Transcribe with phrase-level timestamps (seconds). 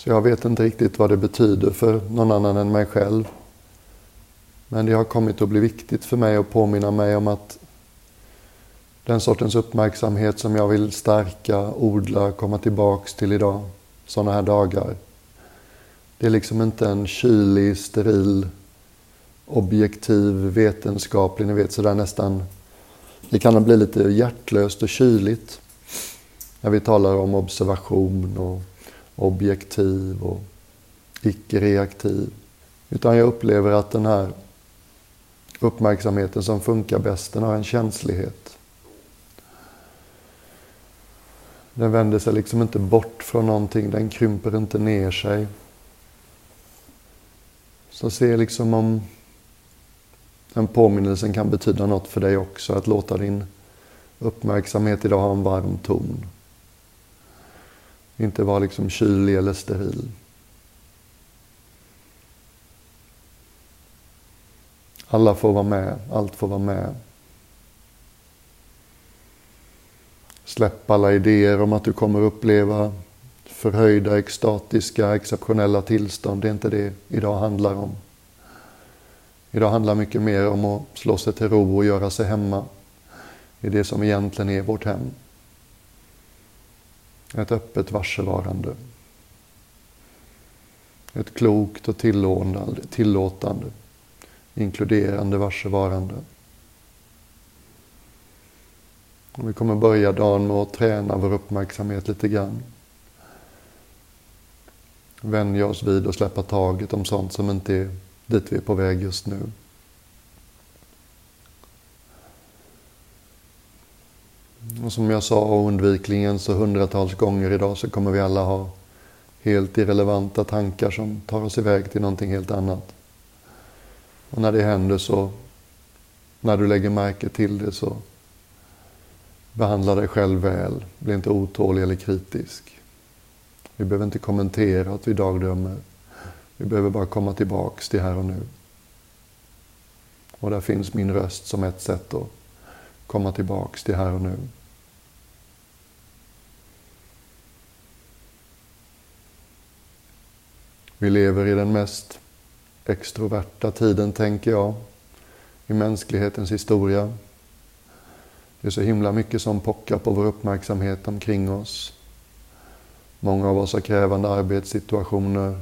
[0.00, 3.28] Så jag vet inte riktigt vad det betyder för någon annan än mig själv.
[4.68, 7.58] Men det har kommit att bli viktigt för mig att påminna mig om att
[9.04, 13.62] den sortens uppmärksamhet som jag vill stärka, odla, komma tillbaks till idag,
[14.06, 14.94] sådana här dagar.
[16.18, 18.46] Det är liksom inte en kylig, steril,
[19.46, 22.42] objektiv, vetenskaplig, ni vet sådär nästan.
[23.30, 25.60] Det kan bli lite hjärtlöst och kyligt
[26.60, 28.69] när vi talar om observation och
[29.20, 30.40] objektiv och
[31.22, 32.32] icke-reaktiv.
[32.88, 34.28] Utan jag upplever att den här
[35.60, 38.56] uppmärksamheten som funkar bäst, den har en känslighet.
[41.74, 45.46] Den vänder sig liksom inte bort från någonting, den krymper inte ner sig.
[47.90, 49.00] Så se liksom om
[50.52, 53.44] den påminnelsen kan betyda något för dig också, att låta din
[54.18, 56.24] uppmärksamhet idag ha en varm ton.
[58.20, 60.08] Inte vara liksom kylig eller steril.
[65.08, 66.94] Alla får vara med, allt får vara med.
[70.44, 72.92] Släpp alla idéer om att du kommer uppleva
[73.44, 76.42] förhöjda, extatiska, exceptionella tillstånd.
[76.42, 77.90] Det är inte det idag handlar om.
[79.50, 82.64] Idag handlar mycket mer om att slå sig till ro och göra sig hemma
[83.60, 85.10] i det som egentligen är vårt hem.
[87.34, 88.74] Ett öppet varsevarande.
[91.14, 93.66] Ett klokt och tillåtande, tillåtande
[94.54, 96.14] inkluderande varsevarande.
[99.32, 102.62] Och vi kommer börja dagen med att träna vår uppmärksamhet lite grann.
[105.20, 108.74] Vänja oss vid att släppa taget om sånt som inte är dit vi är på
[108.74, 109.40] väg just nu.
[114.84, 118.70] Och som jag sa oundvikligen så hundratals gånger idag så kommer vi alla ha
[119.42, 122.92] helt irrelevanta tankar som tar oss iväg till någonting helt annat.
[124.30, 125.30] Och när det händer så,
[126.40, 127.96] när du lägger märke till det så
[129.52, 130.84] behandla dig själv väl.
[130.98, 132.80] Bli inte otålig eller kritisk.
[133.76, 135.76] Vi behöver inte kommentera att vi dagdrömmer.
[136.56, 138.40] Vi behöver bara komma tillbaks till här och nu.
[140.38, 142.28] Och där finns min röst som ett sätt att
[143.06, 144.36] komma tillbaks till här och nu.
[151.02, 152.18] Vi lever i den mest
[152.84, 154.74] extroverta tiden, tänker jag,
[155.66, 157.12] i mänsklighetens historia.
[158.60, 161.92] Det är så himla mycket som pockar på vår uppmärksamhet omkring oss.
[163.20, 165.60] Många av oss har krävande arbetssituationer.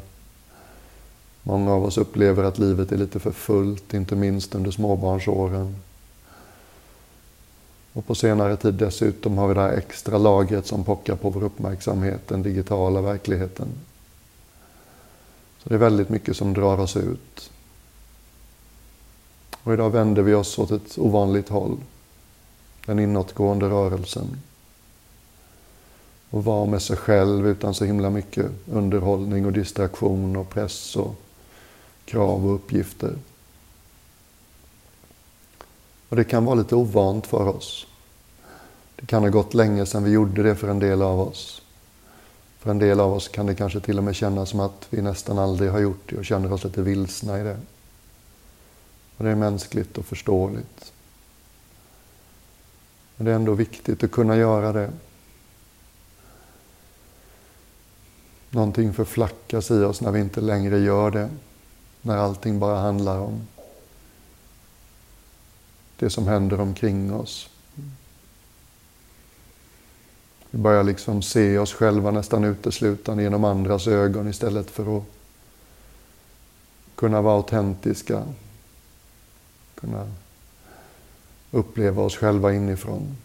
[1.43, 5.77] Många av oss upplever att livet är lite för fullt, inte minst under småbarnsåren.
[7.93, 11.45] Och på senare tid dessutom har vi det här extra lagret som pockar på vår
[11.45, 13.69] uppmärksamhet, den digitala verkligheten.
[15.69, 17.51] Så det är väldigt mycket som drar oss ut.
[19.63, 21.77] Och idag vänder vi oss åt ett ovanligt håll.
[22.87, 24.41] Den inåtgående rörelsen.
[26.31, 31.15] Och vara med sig själv utan så himla mycket underhållning och distraktion och press och
[32.05, 33.17] krav och uppgifter.
[36.09, 37.87] Och det kan vara lite ovant för oss.
[38.97, 41.63] Det kan ha gått länge sedan vi gjorde det för en del av oss.
[42.59, 45.03] För en del av oss kan det kanske till och med kännas som att vi
[45.03, 47.61] nästan aldrig har gjort det och känner oss lite vilsna i det.
[49.17, 50.93] Och det är mänskligt och förståeligt.
[53.17, 54.93] Men det är ändå viktigt att kunna göra det.
[58.51, 61.31] Någonting förflackas i oss när vi inte längre gör det.
[62.03, 63.47] När allting bara handlar om
[65.99, 67.51] det som händer omkring oss.
[70.51, 75.05] Vi börjar liksom se oss själva nästan uteslutande genom andras ögon istället för att
[76.95, 78.23] kunna vara autentiska.
[79.75, 80.09] Kunna
[81.51, 83.17] uppleva oss själva inifrån.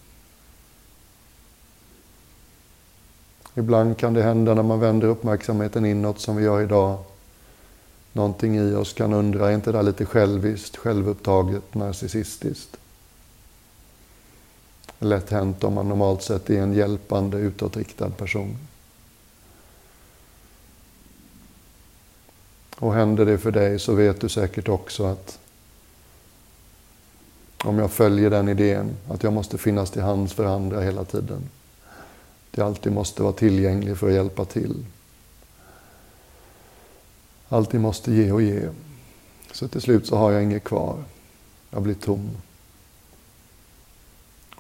[3.56, 6.98] Ibland kan det hända när man vänder uppmärksamheten inåt som vi gör idag.
[8.14, 12.78] Någonting i oss kan undra, är inte det lite själviskt, självupptaget, narcissistiskt?
[15.04, 18.58] Lätt hänt om man normalt sett är en hjälpande, utåtriktad person.
[22.76, 25.40] Och händer det för dig så vet du säkert också att
[27.64, 31.50] om jag följer den idén, att jag måste finnas till hands för andra hela tiden.
[32.52, 34.86] Att jag alltid måste vara tillgänglig för att hjälpa till.
[37.50, 38.70] Alltid måste ge och ge.
[39.52, 41.04] Så till slut så har jag inget kvar.
[41.70, 42.30] Jag blir tom.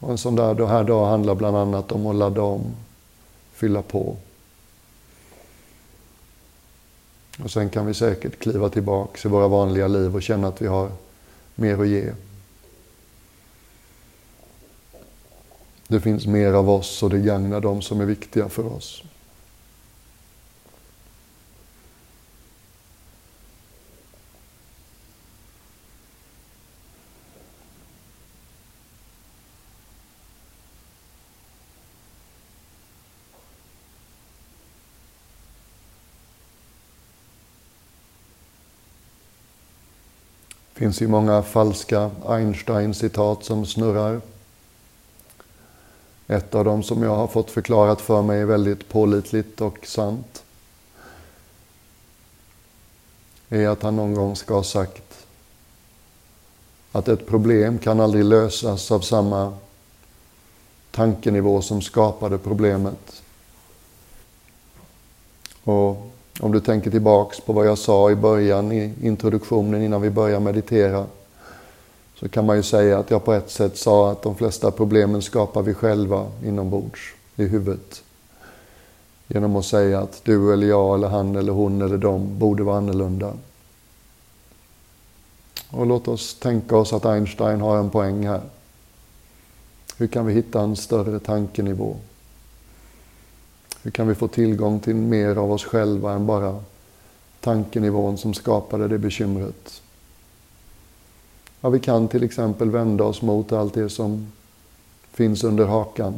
[0.03, 2.61] Och en sån där här dag handlar bland annat om att ladda om,
[3.53, 4.17] fylla på.
[7.43, 10.67] Och sen kan vi säkert kliva tillbaka i våra vanliga liv och känna att vi
[10.67, 10.91] har
[11.55, 12.11] mer att ge.
[15.87, 19.03] Det finns mer av oss och det gagnar de som är viktiga för oss.
[40.83, 44.21] Finns ju många falska Einstein-citat som snurrar.
[46.27, 50.43] Ett av dem som jag har fått förklarat för mig är väldigt pålitligt och sant.
[53.49, 55.25] är att han någon gång ska ha sagt
[56.91, 59.57] att ett problem kan aldrig lösas av samma
[60.91, 63.23] tankenivå som skapade problemet.
[65.63, 70.09] Och om du tänker tillbaks på vad jag sa i början i introduktionen innan vi
[70.09, 71.05] börjar meditera
[72.15, 75.21] så kan man ju säga att jag på ett sätt sa att de flesta problemen
[75.21, 78.03] skapar vi själva inombords, i huvudet.
[79.27, 82.77] Genom att säga att du eller jag eller han eller hon eller de borde vara
[82.77, 83.33] annorlunda.
[85.69, 88.41] Och låt oss tänka oss att Einstein har en poäng här.
[89.97, 91.95] Hur kan vi hitta en större tankenivå?
[93.83, 96.59] Hur kan vi få tillgång till mer av oss själva än bara
[97.39, 99.81] tankenivån som skapade det bekymret?
[101.61, 104.31] Ja, vi kan till exempel vända oss mot allt det som
[105.11, 106.13] finns under hakan.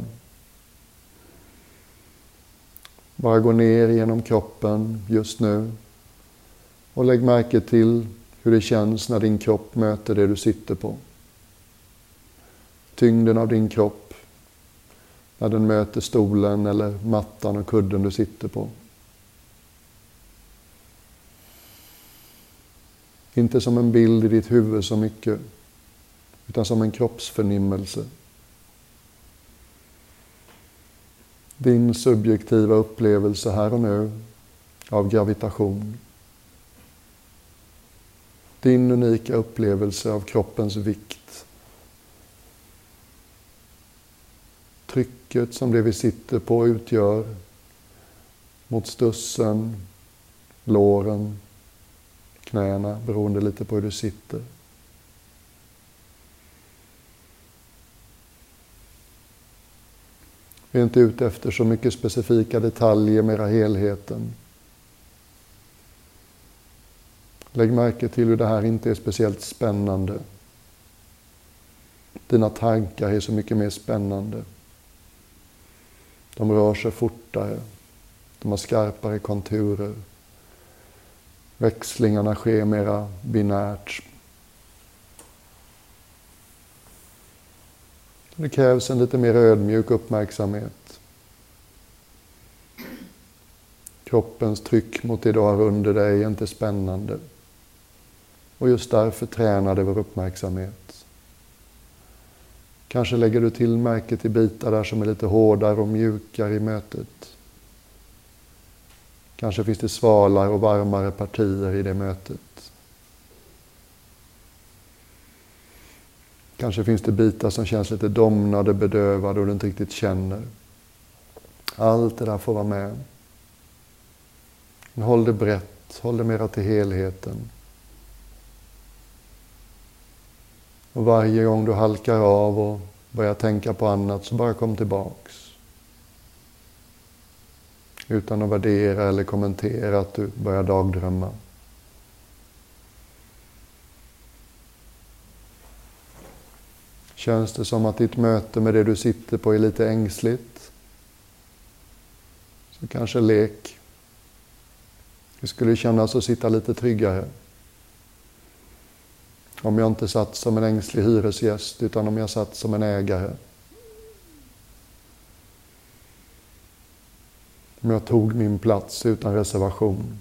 [3.16, 5.72] Bara gå ner genom kroppen just nu
[6.94, 8.06] och lägg märke till
[8.42, 10.96] hur det känns när din kropp möter det du sitter på.
[12.94, 14.05] Tyngden av din kropp
[15.38, 18.68] när den möter stolen eller mattan och kudden du sitter på.
[23.34, 25.40] Inte som en bild i ditt huvud så mycket,
[26.46, 28.04] utan som en kroppsförnimmelse.
[31.56, 34.10] Din subjektiva upplevelse här och nu
[34.88, 35.98] av gravitation.
[38.60, 41.15] Din unika upplevelse av kroppens vikt.
[44.96, 47.34] Trycket som det vi sitter på utgör
[48.68, 49.76] mot stussen,
[50.64, 51.38] låren,
[52.44, 54.42] knäna beroende lite på hur du sitter.
[60.70, 64.34] Vi är inte ute efter så mycket specifika detaljer, mera helheten.
[67.52, 70.18] Lägg märke till hur det här inte är speciellt spännande.
[72.26, 74.42] Dina tankar är så mycket mer spännande.
[76.36, 77.60] De rör sig fortare.
[78.38, 79.94] De har skarpare konturer.
[81.58, 84.02] Växlingarna sker mera binärt.
[88.36, 91.00] Det krävs en lite mer ödmjuk uppmärksamhet.
[94.04, 97.18] Kroppens tryck mot det du har under dig är inte spännande.
[98.58, 100.85] Och just därför tränar det vår uppmärksamhet.
[102.88, 106.60] Kanske lägger du till märke till bitar där som är lite hårdare och mjukare i
[106.60, 107.36] mötet.
[109.36, 112.40] Kanske finns det svalare och varmare partier i det mötet.
[116.56, 120.42] Kanske finns det bitar som känns lite domnade, bedövade och du inte riktigt känner.
[121.76, 122.98] Allt det där får vara med.
[124.94, 127.50] Men håll det brett, håll det mera till helheten.
[130.96, 135.50] Och varje gång du halkar av och börjar tänka på annat så bara kom tillbaks
[138.08, 141.30] utan att värdera eller kommentera att du börjar dagdrömma.
[147.14, 150.70] Känns det som att ditt möte med det du sitter på är lite ängsligt?
[152.70, 153.78] Så kanske lek.
[155.40, 157.24] Hur skulle det kännas att sitta lite tryggare?
[159.66, 163.30] Om jag inte satt som en ängslig hyresgäst utan om jag satt som en ägare.
[167.80, 170.18] Om jag tog min plats utan reservation.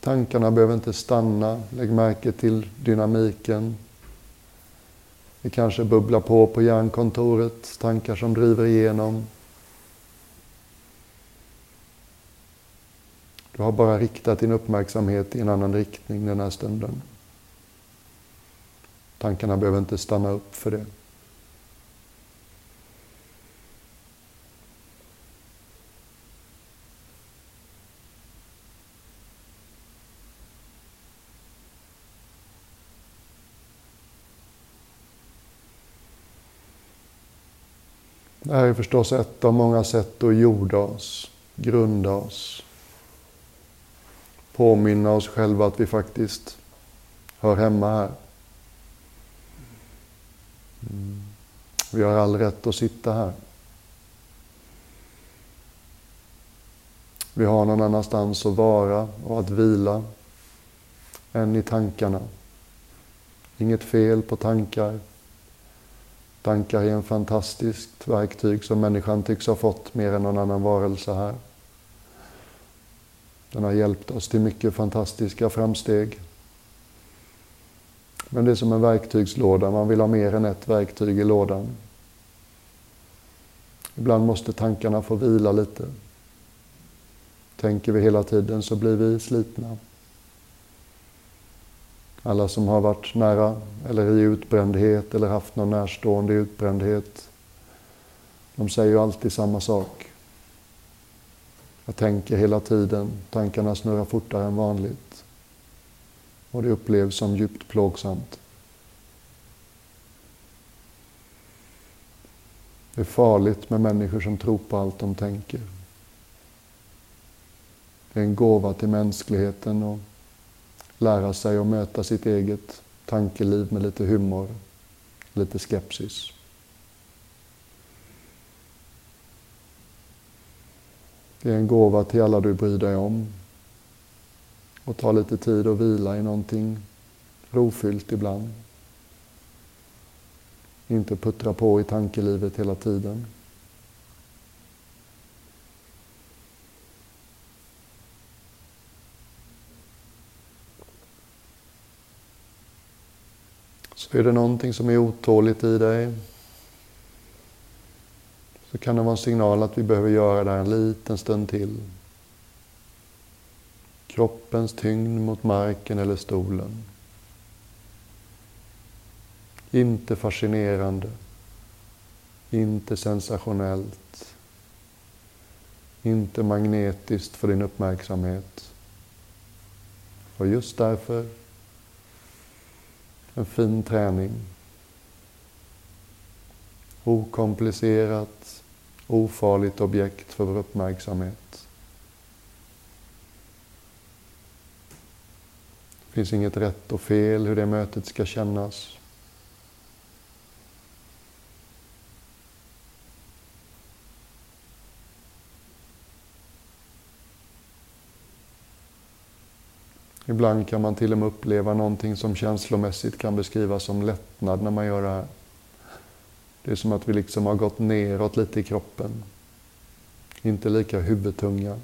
[0.00, 1.62] Tankarna behöver inte stanna.
[1.70, 3.76] Lägg märke till dynamiken.
[5.42, 9.26] Det kanske bubblar på på hjärnkontoret, tankar som driver igenom.
[13.56, 17.02] Du har bara riktat din uppmärksamhet i en annan riktning den här stunden.
[19.18, 20.86] Tankarna behöver inte stanna upp för det.
[38.40, 42.62] Det här är förstås ett av många sätt att jorda oss, grunda oss.
[44.56, 46.56] Påminna oss själva att vi faktiskt
[47.40, 48.10] hör hemma här.
[50.90, 51.22] Mm.
[51.92, 53.32] Vi har all rätt att sitta här.
[57.34, 60.02] Vi har någon annanstans att vara och att vila
[61.32, 62.20] än i tankarna.
[63.58, 65.00] Inget fel på tankar.
[66.42, 71.14] Tankar är en fantastiskt verktyg som människan tycks ha fått mer än någon annan varelse
[71.14, 71.34] här.
[73.52, 76.20] Den har hjälpt oss till mycket fantastiska framsteg.
[78.28, 81.68] Men det är som en verktygslåda, man vill ha mer än ett verktyg i lådan.
[83.96, 85.84] Ibland måste tankarna få vila lite.
[87.56, 89.76] Tänker vi hela tiden så blir vi slitna.
[92.22, 97.28] Alla som har varit nära eller i utbrändhet eller haft någon närstående i utbrändhet,
[98.56, 100.11] de säger ju alltid samma sak.
[101.84, 105.24] Jag tänker hela tiden, tankarna snurrar fortare än vanligt.
[106.50, 108.38] Och det upplevs som djupt plågsamt.
[112.94, 115.60] Det är farligt med människor som tror på allt de tänker.
[118.12, 119.98] Det är en gåva till mänskligheten att
[120.98, 124.48] lära sig att möta sitt eget tankeliv med lite humor,
[125.32, 126.32] lite skepsis.
[131.42, 133.26] Det är en gåva till alla du bryr dig om.
[134.84, 136.78] Och ta lite tid att vila i någonting
[137.50, 138.48] rofyllt ibland.
[140.88, 143.26] Inte puttra på i tankelivet hela tiden.
[153.94, 156.12] Så är det någonting som är otåligt i dig
[158.72, 161.48] så kan det vara en signal att vi behöver göra det här en liten stund
[161.48, 161.80] till.
[164.06, 166.84] Kroppens tyngd mot marken eller stolen.
[169.70, 171.10] Inte fascinerande.
[172.50, 174.34] Inte sensationellt.
[176.02, 178.70] Inte magnetiskt för din uppmärksamhet.
[180.36, 181.28] Och just därför
[183.34, 184.32] en fin träning.
[187.04, 188.61] Okomplicerat,
[189.12, 191.66] ofarligt objekt för vår uppmärksamhet.
[196.06, 198.88] Det finns inget rätt och fel hur det mötet ska kännas.
[210.26, 214.70] Ibland kan man till och med uppleva någonting som känslomässigt kan beskrivas som lättnad när
[214.70, 215.26] man gör det här.
[216.62, 219.22] Det är som att vi liksom har gått neråt lite i kroppen.
[220.42, 221.78] Inte lika huvudtunga.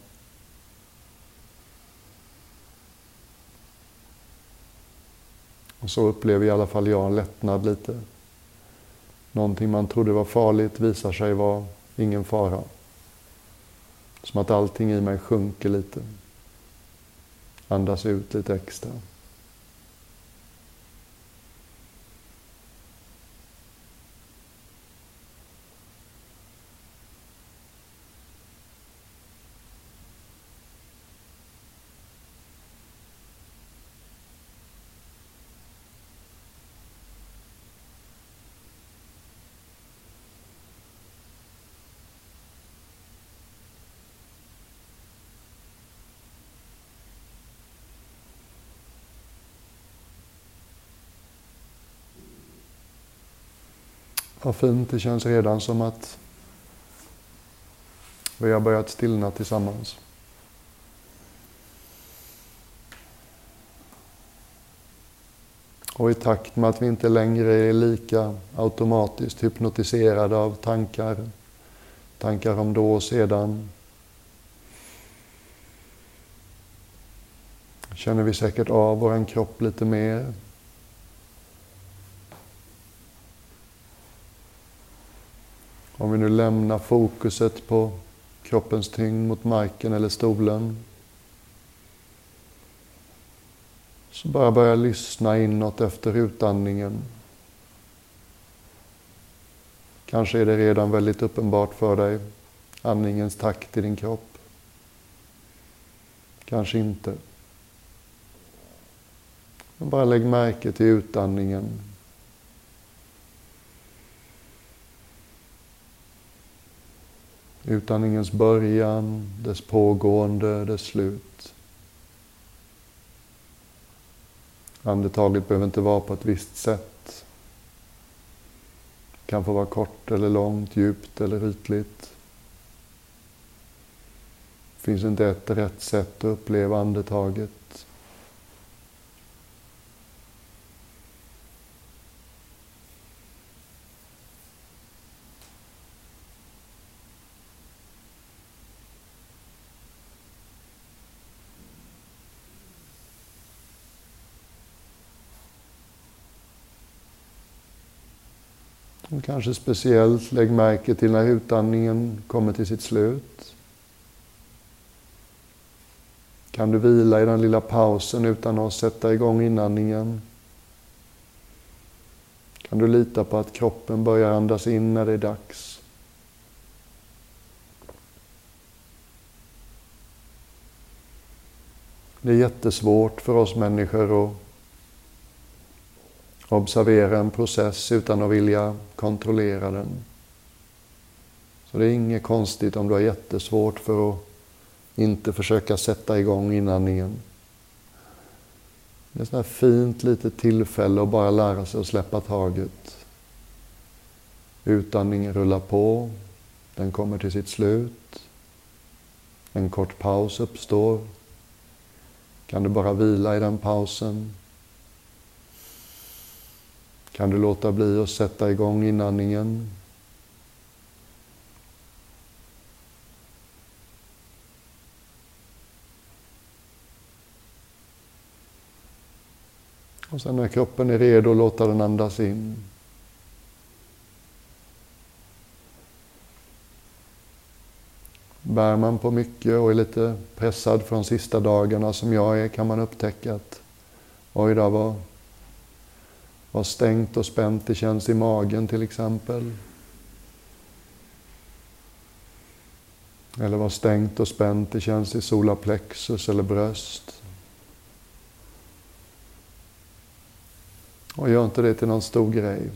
[5.81, 8.01] Och så upplever i alla fall jag en lättnad lite.
[9.33, 11.67] Någonting man trodde var farligt visar sig vara
[11.97, 12.63] ingen fara.
[14.23, 16.01] Som att allting i mig sjunker lite.
[17.69, 18.91] Andas ut lite extra.
[54.49, 56.19] Vad fint, det känns redan som att
[58.39, 59.97] vi har börjat stillna tillsammans.
[65.95, 71.29] Och i takt med att vi inte längre är lika automatiskt hypnotiserade av tankar,
[72.19, 73.69] tankar om då och sedan,
[77.95, 80.33] känner vi säkert av vår kropp lite mer.
[85.99, 87.93] Om vi nu lämnar fokuset på
[88.43, 90.85] kroppens tyngd mot marken eller stolen.
[94.11, 96.99] Så bara börja lyssna inåt efter utandningen.
[100.07, 102.19] Kanske är det redan väldigt uppenbart för dig,
[102.83, 104.39] andningens takt i din kropp.
[106.45, 107.15] Kanske inte.
[109.79, 111.65] Men bara lägg märke till utandningen.
[117.69, 121.55] Utandningens början, dess pågående, dess slut.
[124.83, 127.25] Andetaget behöver inte vara på ett visst sätt.
[129.13, 132.11] Det kan få vara kort eller långt, djupt eller ytligt.
[134.77, 137.87] Det finns inte ett rätt sätt att uppleva andetaget.
[159.11, 163.55] Och kanske speciellt lägg märke till när utandningen kommer till sitt slut.
[166.51, 170.23] Kan du vila i den lilla pausen utan att sätta igång inandningen?
[172.69, 175.81] Kan du lita på att kroppen börjar andas in när det är dags?
[182.21, 184.48] Det är jättesvårt för oss människor att
[186.49, 189.89] observera en process utan att vilja kontrollera den.
[191.71, 194.17] Så det är inget konstigt om du har jättesvårt för att
[194.95, 197.17] inte försöka sätta igång inandningen.
[199.13, 202.97] Det är ett sånt här fint litet tillfälle att bara lära sig att släppa taget.
[204.65, 206.11] Utandningen rullar på,
[206.75, 208.21] den kommer till sitt slut.
[209.53, 211.01] En kort paus uppstår.
[212.47, 214.35] Kan du bara vila i den pausen
[217.19, 219.71] kan du låta bli att sätta igång inandningen?
[230.11, 232.57] Och sen när kroppen är redo, låta den andas in.
[238.43, 242.67] Bär man på mycket och är lite pressad från sista dagarna som jag är kan
[242.67, 243.61] man upptäcka att
[244.33, 244.95] oj då, var
[246.53, 249.53] vad stängt och spänt det känns i magen till exempel.
[253.41, 257.23] Eller vad stängt och spänt det känns i solarplexus eller bröst.
[261.15, 262.71] Och gör inte det till någon stor grej.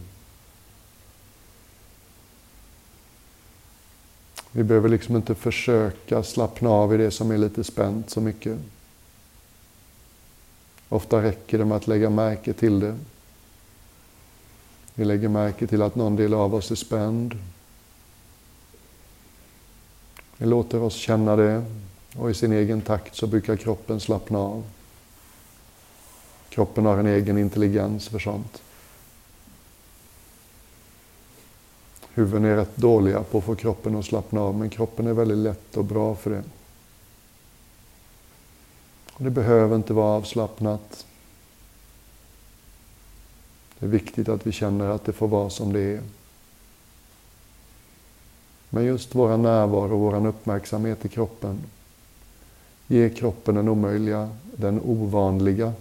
[4.53, 8.59] Vi behöver liksom inte försöka slappna av i det som är lite spänt så mycket.
[10.89, 12.99] Ofta räcker det med att lägga märke till det.
[14.95, 17.39] Vi lägger märke till att någon del av oss är spänd.
[20.37, 21.65] Vi låter oss känna det
[22.17, 24.65] och i sin egen takt så brukar kroppen slappna av.
[26.49, 28.63] Kroppen har en egen intelligens för sånt.
[32.15, 35.39] Huvuden är rätt dåliga på att få kroppen att slappna av, men kroppen är väldigt
[35.39, 36.43] lätt och bra för det.
[39.13, 41.07] Och det behöver inte vara avslappnat.
[43.83, 46.03] Det är viktigt att vi känner att det får vara som det är.
[48.71, 51.59] Men just vår närvaro och vår uppmärksamhet i kroppen
[52.87, 55.73] ger kroppen den omöjliga, den ovanliga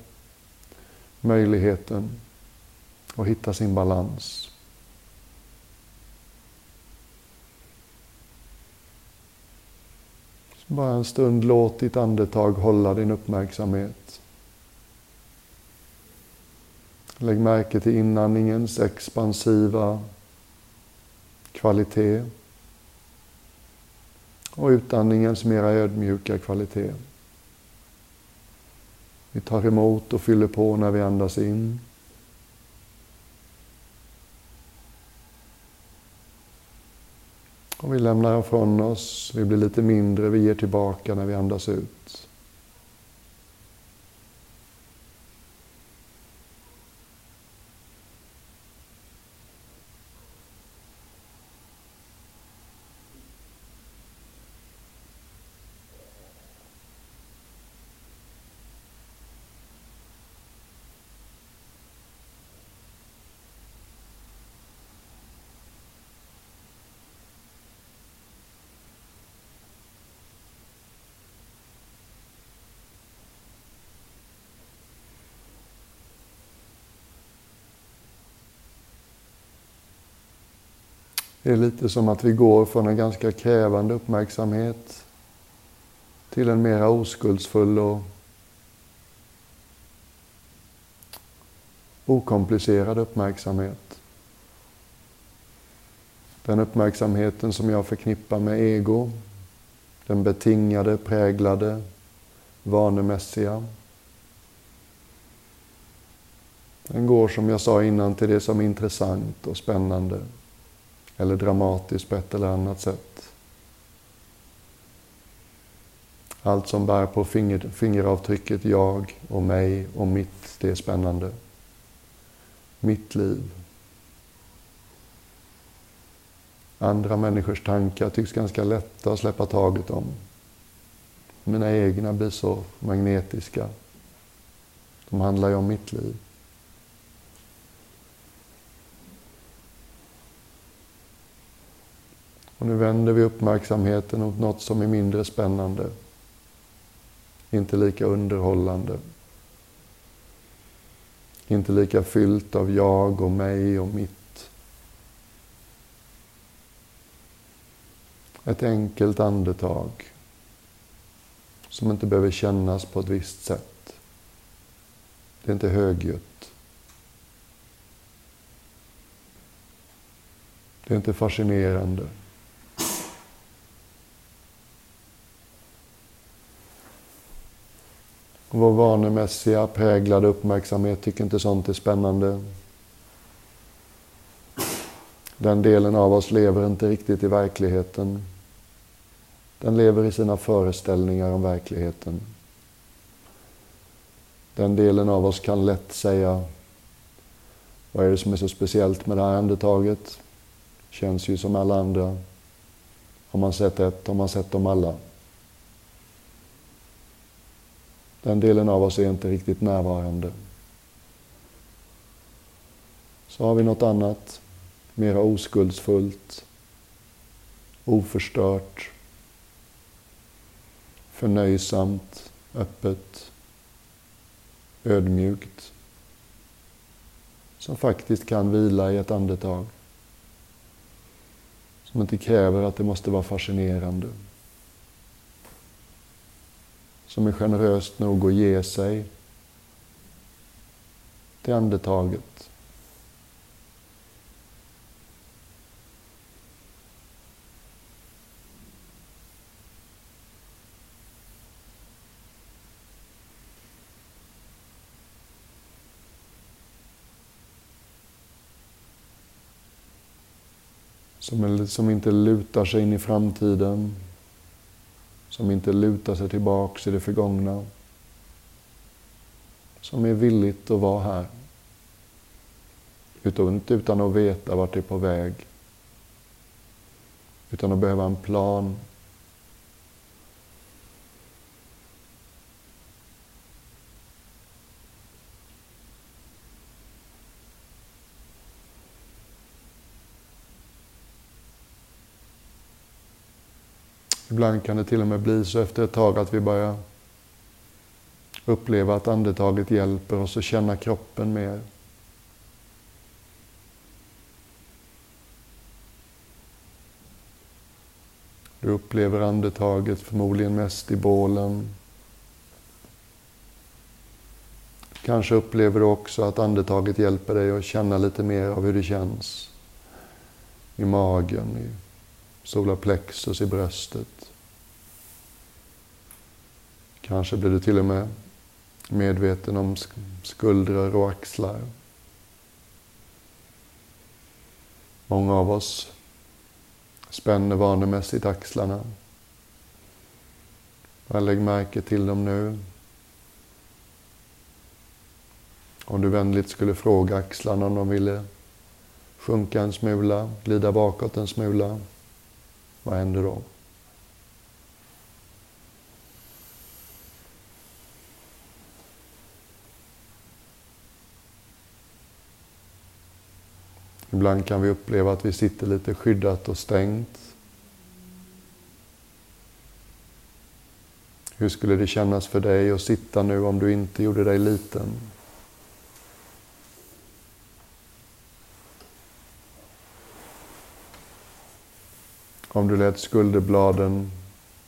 [1.21, 2.09] möjligheten
[3.15, 4.49] att hitta sin balans.
[10.57, 14.20] Så bara en stund låt ditt andetag hålla din uppmärksamhet.
[17.21, 19.99] Lägg märke till inandningens expansiva
[21.51, 22.23] kvalitet
[24.55, 26.93] och utandningens mera ödmjuka kvalitet.
[29.31, 31.79] Vi tar emot och fyller på när vi andas in.
[37.77, 41.69] Och vi lämnar ifrån oss, vi blir lite mindre, vi ger tillbaka när vi andas
[41.69, 42.27] ut.
[81.51, 85.03] Det är lite som att vi går från en ganska krävande uppmärksamhet
[86.29, 87.99] till en mera oskuldsfull och
[92.05, 93.99] okomplicerad uppmärksamhet.
[96.45, 99.11] Den uppmärksamheten som jag förknippar med ego,
[100.07, 101.81] den betingade, präglade,
[102.63, 103.63] vanemässiga.
[106.83, 110.19] Den går som jag sa innan till det som är intressant och spännande
[111.21, 113.31] eller dramatiskt på ett eller annat sätt.
[116.43, 121.31] Allt som bär på finger, fingeravtrycket jag och mig och mitt, det är spännande.
[122.79, 123.51] Mitt liv.
[126.79, 130.05] Andra människors tankar tycks ganska lätta att släppa taget om.
[131.43, 133.69] Mina egna blir så magnetiska.
[135.09, 136.15] De handlar ju om mitt liv.
[142.61, 145.89] Och nu vänder vi uppmärksamheten mot något som är mindre spännande.
[147.51, 148.99] Inte lika underhållande.
[151.47, 154.49] Inte lika fyllt av jag och mig och mitt.
[158.45, 159.91] Ett enkelt andetag
[161.69, 163.93] som inte behöver kännas på ett visst sätt.
[165.43, 166.51] Det är inte högljutt.
[170.87, 172.07] Det är inte fascinerande.
[178.53, 182.43] Vår vanemässiga präglade uppmärksamhet tycker inte sånt är spännande.
[185.37, 188.25] Den delen av oss lever inte riktigt i verkligheten.
[189.59, 192.21] Den lever i sina föreställningar om verkligheten.
[194.55, 196.43] Den delen av oss kan lätt säga
[197.91, 200.19] vad är det som är så speciellt med det här andetaget?
[200.89, 202.17] Känns ju som alla andra.
[203.29, 204.95] Har man sett ett, har man sett dem alla.
[208.21, 210.31] Den delen av oss är inte riktigt närvarande.
[213.27, 214.41] Så har vi något annat,
[214.93, 216.45] mera oskuldsfullt,
[217.85, 218.89] oförstört,
[221.11, 223.31] förnöjsamt, öppet,
[224.83, 225.71] ödmjukt,
[227.57, 229.65] som faktiskt kan vila i ett andetag.
[231.83, 234.07] Som inte kräver att det måste vara fascinerande
[237.11, 239.05] som är generöst nog att ge sig
[241.41, 242.49] till andetaget.
[261.19, 263.95] Som, som inte lutar sig in i framtiden
[265.31, 267.65] som inte lutar sig tillbaks i det förgångna.
[269.81, 271.25] Som är villigt att vara här.
[273.23, 275.33] Utan, utan att veta vart det är på väg.
[277.51, 278.75] Utan att behöva en plan.
[294.41, 296.77] Ibland kan det till och med bli så efter ett tag att vi börjar
[298.45, 301.61] uppleva att andetaget hjälper oss att känna kroppen mer.
[308.59, 311.75] Du upplever andetaget förmodligen mest i bålen.
[315.05, 318.83] Kanske upplever du också att andetaget hjälper dig att känna lite mer av hur det
[318.83, 319.49] känns
[320.75, 321.69] i magen, i
[322.43, 324.30] solarplexus i bröstet.
[327.11, 328.07] Kanske blir du till och med
[328.89, 329.75] medveten om
[330.23, 331.61] skuldror och axlar.
[335.07, 335.91] Många av oss
[337.09, 338.81] spänner vanemässigt axlarna.
[341.07, 342.59] Lägg märke till dem nu.
[345.85, 348.23] Om du vänligt skulle fråga axlarna om de ville
[349.17, 351.79] sjunka en smula, glida bakåt en smula.
[352.83, 353.41] Vad händer då?
[364.11, 367.19] Ibland kan vi uppleva att vi sitter lite skyddat och stängt.
[371.37, 374.93] Hur skulle det kännas för dig att sitta nu om du inte gjorde dig liten?
[382.47, 384.11] Om du lät skulderbladen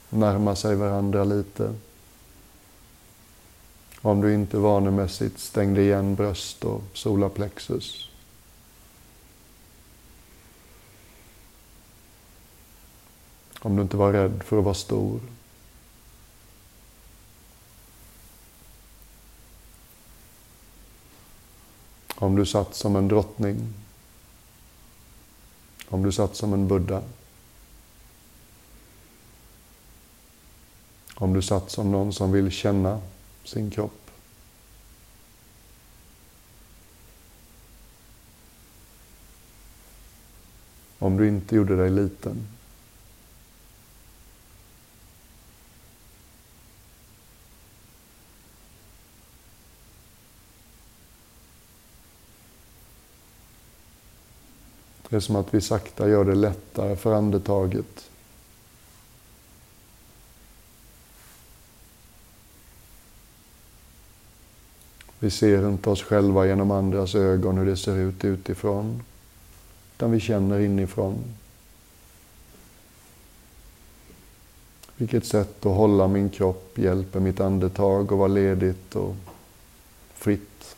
[0.09, 1.73] närma sig varandra lite.
[4.01, 8.12] Om du inte vanemässigt stängde igen bröst och solarplexus.
[13.65, 15.19] Om du inte var rädd för att vara stor.
[22.15, 23.73] Om du satt som en drottning.
[25.89, 27.03] Om du satt som en buddha.
[31.15, 33.01] Om du satt som någon som vill känna
[33.43, 34.09] sin kropp.
[40.99, 42.47] Om du inte gjorde dig liten.
[55.13, 58.09] Det är som att vi sakta gör det lättare för andetaget.
[65.19, 69.03] Vi ser inte oss själva genom andras ögon hur det ser ut utifrån.
[69.95, 71.23] Utan vi känner inifrån.
[74.97, 79.15] Vilket sätt att hålla min kropp hjälper mitt andetag att vara ledigt och
[80.13, 80.75] fritt.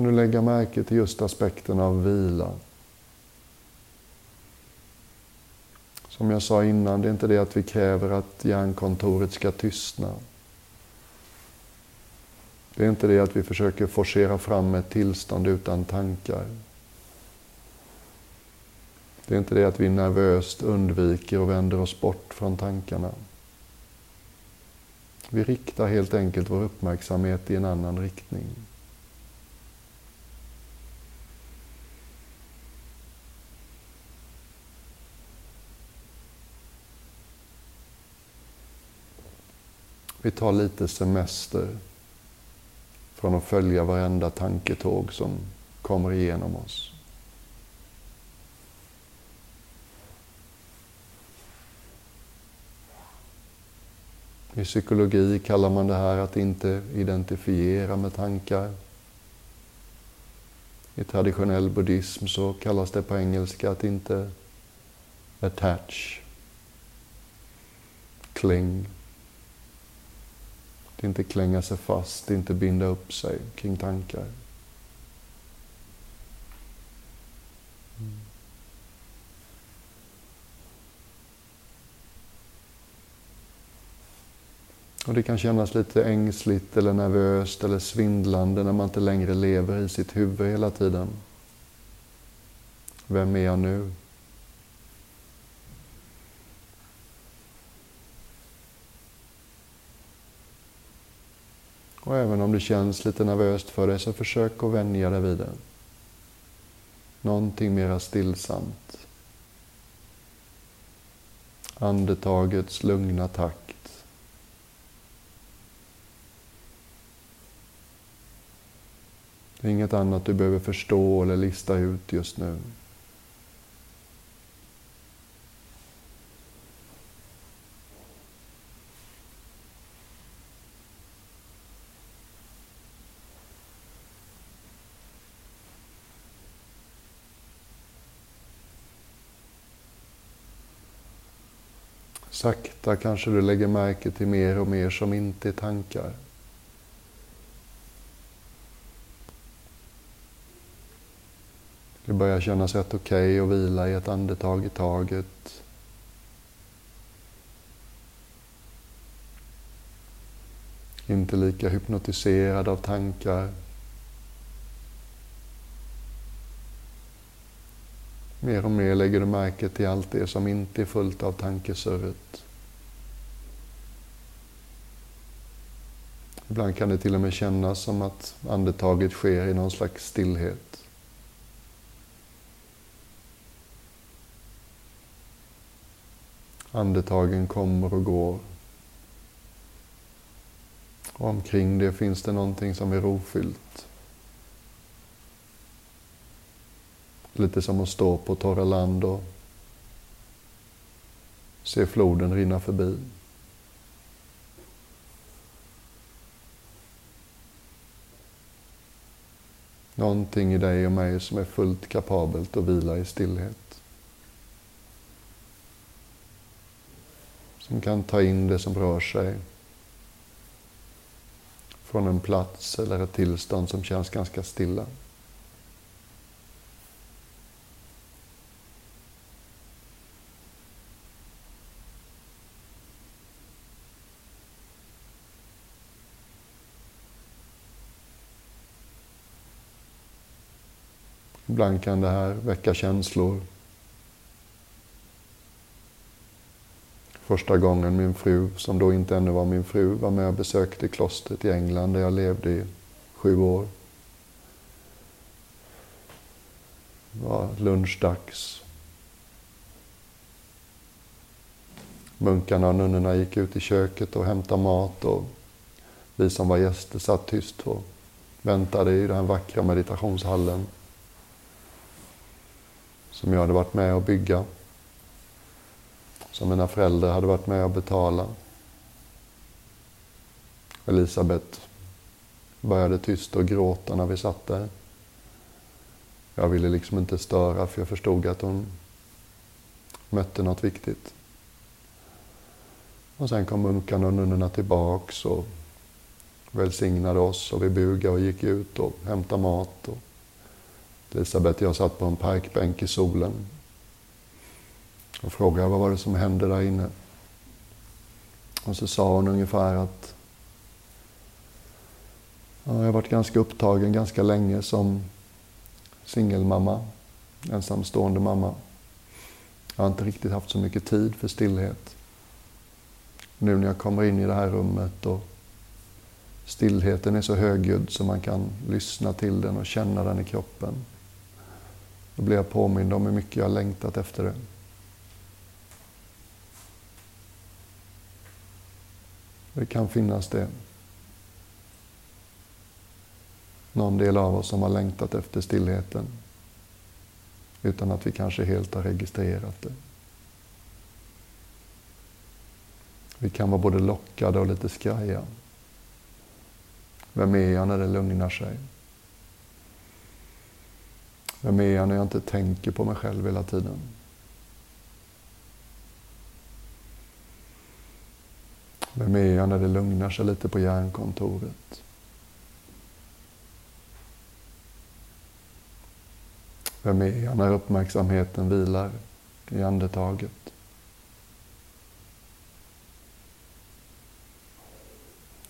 [0.00, 2.52] Kan du lägga märke till just aspekten av vila.
[6.08, 10.12] Som jag sa innan, det är inte det att vi kräver att hjärnkontoret ska tystna.
[12.74, 16.44] Det är inte det att vi försöker forcera fram ett tillstånd utan tankar.
[19.26, 23.10] Det är inte det att vi nervöst undviker och vänder oss bort från tankarna.
[25.30, 28.46] Vi riktar helt enkelt vår uppmärksamhet i en annan riktning.
[40.22, 41.68] Vi tar lite semester
[43.14, 45.38] från att följa varenda tanketåg som
[45.82, 46.92] kommer igenom oss.
[54.54, 58.74] I psykologi kallar man det här att inte identifiera med tankar.
[60.94, 64.30] I traditionell buddhism så kallas det på engelska att inte
[65.40, 66.20] attach,
[68.32, 68.86] cling,
[71.00, 74.24] det är inte klänga sig fast, det är inte binda upp sig kring tankar.
[77.98, 78.20] Mm.
[85.06, 89.82] Och det kan kännas lite ängsligt eller nervöst eller svindlande när man inte längre lever
[89.82, 91.08] i sitt huvud hela tiden.
[93.06, 93.92] Vem är jag nu?
[102.10, 105.38] Och även om det känns lite nervöst för dig så försök att vänja dig vid
[105.38, 105.50] det.
[107.20, 108.98] Någonting mera stillsamt.
[111.74, 114.04] Andetagets lugna takt.
[119.60, 122.58] Det är inget annat du behöver förstå eller lista ut just nu.
[142.40, 146.12] Sakta kanske du lägger märke till mer och mer som inte är tankar.
[152.04, 155.62] Det börjar kännas rätt okej okay att vila i ett andetag i taget.
[161.06, 163.48] Inte lika hypnotiserad av tankar.
[168.40, 172.44] Mer och mer lägger du märke till allt det som inte är fullt av tankesurret.
[176.48, 180.84] Ibland kan det till och med kännas som att andetaget sker i någon slags stillhet.
[186.72, 188.38] Andetagen kommer och går.
[191.12, 193.86] Och omkring det finns det någonting som är rofyllt.
[197.32, 199.24] Lite som att stå på torra land och
[201.62, 202.96] se floden rinna förbi.
[209.94, 213.80] Någonting i dig och mig som är fullt kapabelt att vila i stillhet.
[217.58, 219.38] Som kan ta in det som rör sig
[221.82, 224.86] från en plats eller ett tillstånd som känns ganska stilla.
[241.50, 243.40] Ibland kan det här väcka känslor.
[247.12, 250.88] Första gången min fru, som då inte ännu var min fru, var med och besökte
[250.88, 252.64] klostret i England där jag levde i
[253.14, 253.68] sju år.
[257.12, 258.62] Det var lunchdags.
[262.18, 265.24] Munkarna och nunnorna gick ut i köket och hämtade mat och
[266.16, 267.82] vi som var gäster satt tyst och
[268.42, 270.66] väntade i den vackra meditationshallen
[273.10, 274.44] som jag hade varit med och bygga.
[276.32, 278.26] Som mina föräldrar hade varit med och betala.
[280.86, 281.60] Elisabet
[282.60, 284.68] började tyst och gråta när vi satt där.
[286.34, 288.66] Jag ville liksom inte störa för jag förstod att hon
[290.10, 291.14] mötte något viktigt.
[293.16, 295.46] Och sen kom munkarna och nunnorna tillbaks och
[296.50, 299.88] välsignade oss och vi bugade och gick ut och hämtade mat.
[299.88, 299.98] Och
[301.14, 303.32] Elisabeth och jag satt på en parkbänk i solen
[305.22, 306.88] och frågade vad var det som hände där inne.
[308.64, 310.14] Och så sa hon ungefär att
[312.64, 315.04] ja, jag har varit ganska upptagen ganska länge som
[316.04, 316.84] singelmamma,
[317.52, 318.54] ensamstående mamma.
[319.76, 321.96] Jag har inte riktigt haft så mycket tid för stillhet.
[323.38, 325.20] Nu när jag kommer in i det här rummet och
[326.44, 330.74] stillheten är så högljudd så man kan lyssna till den och känna den i kroppen.
[332.16, 334.34] Då blir jag påmind om hur mycket jag har längtat efter det.
[339.52, 340.48] Det kan finnas det.
[343.72, 346.06] Någon del av oss som har längtat efter stillheten
[347.62, 349.72] utan att vi kanske helt har registrerat det.
[353.18, 355.22] Vi kan vara både lockade och lite skraja.
[357.12, 358.58] Vem är jag när det lugnar sig?
[361.40, 363.78] Vem är jag när jag inte tänker på mig själv hela tiden?
[368.94, 371.82] Vem är jag när det lugnar sig lite på hjärnkontoret?
[376.82, 378.90] Vem är jag när uppmärksamheten vilar
[379.48, 380.52] i andetaget?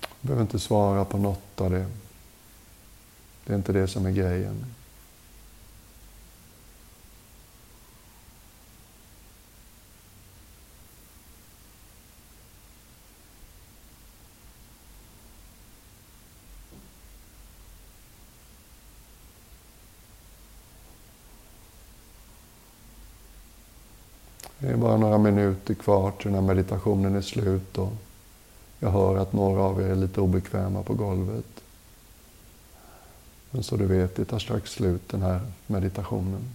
[0.01, 1.87] Jag behöver inte svara på något av det.
[3.45, 4.65] Det är inte det som är grejen.
[24.59, 24.97] Det är bara
[25.71, 27.93] sitter kvar till när meditationen är slut och
[28.81, 31.63] jag hör att några av er är lite obekväma på golvet.
[33.51, 36.51] Men så du vet, det tar strax slut den här meditationen.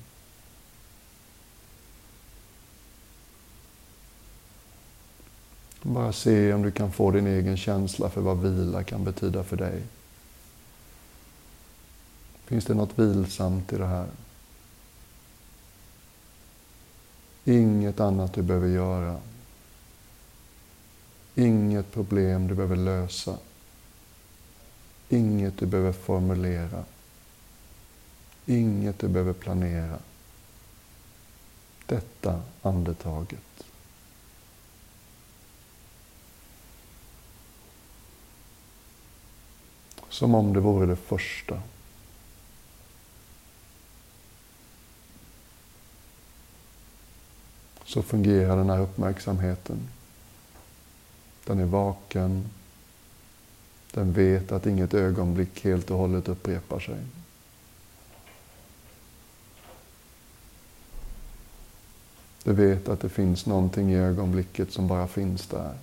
[5.81, 9.57] Bara se om du kan få din egen känsla för vad vila kan betyda för
[9.57, 9.83] dig.
[12.45, 14.07] Finns det något vilsamt i det här?
[17.47, 19.21] Inget annat du behöver göra.
[21.35, 23.37] Inget problem du behöver lösa.
[25.09, 26.85] Inget du behöver formulera.
[28.45, 29.99] Inget du behöver planera.
[31.85, 33.63] Detta andetaget.
[40.09, 41.61] Som om det vore det första.
[47.85, 49.89] Så fungerar den här uppmärksamheten.
[51.45, 52.49] Den är vaken.
[53.91, 56.97] Den vet att inget ögonblick helt och hållet upprepar sig.
[62.43, 65.77] Du vet att det finns någonting i ögonblicket som bara finns där.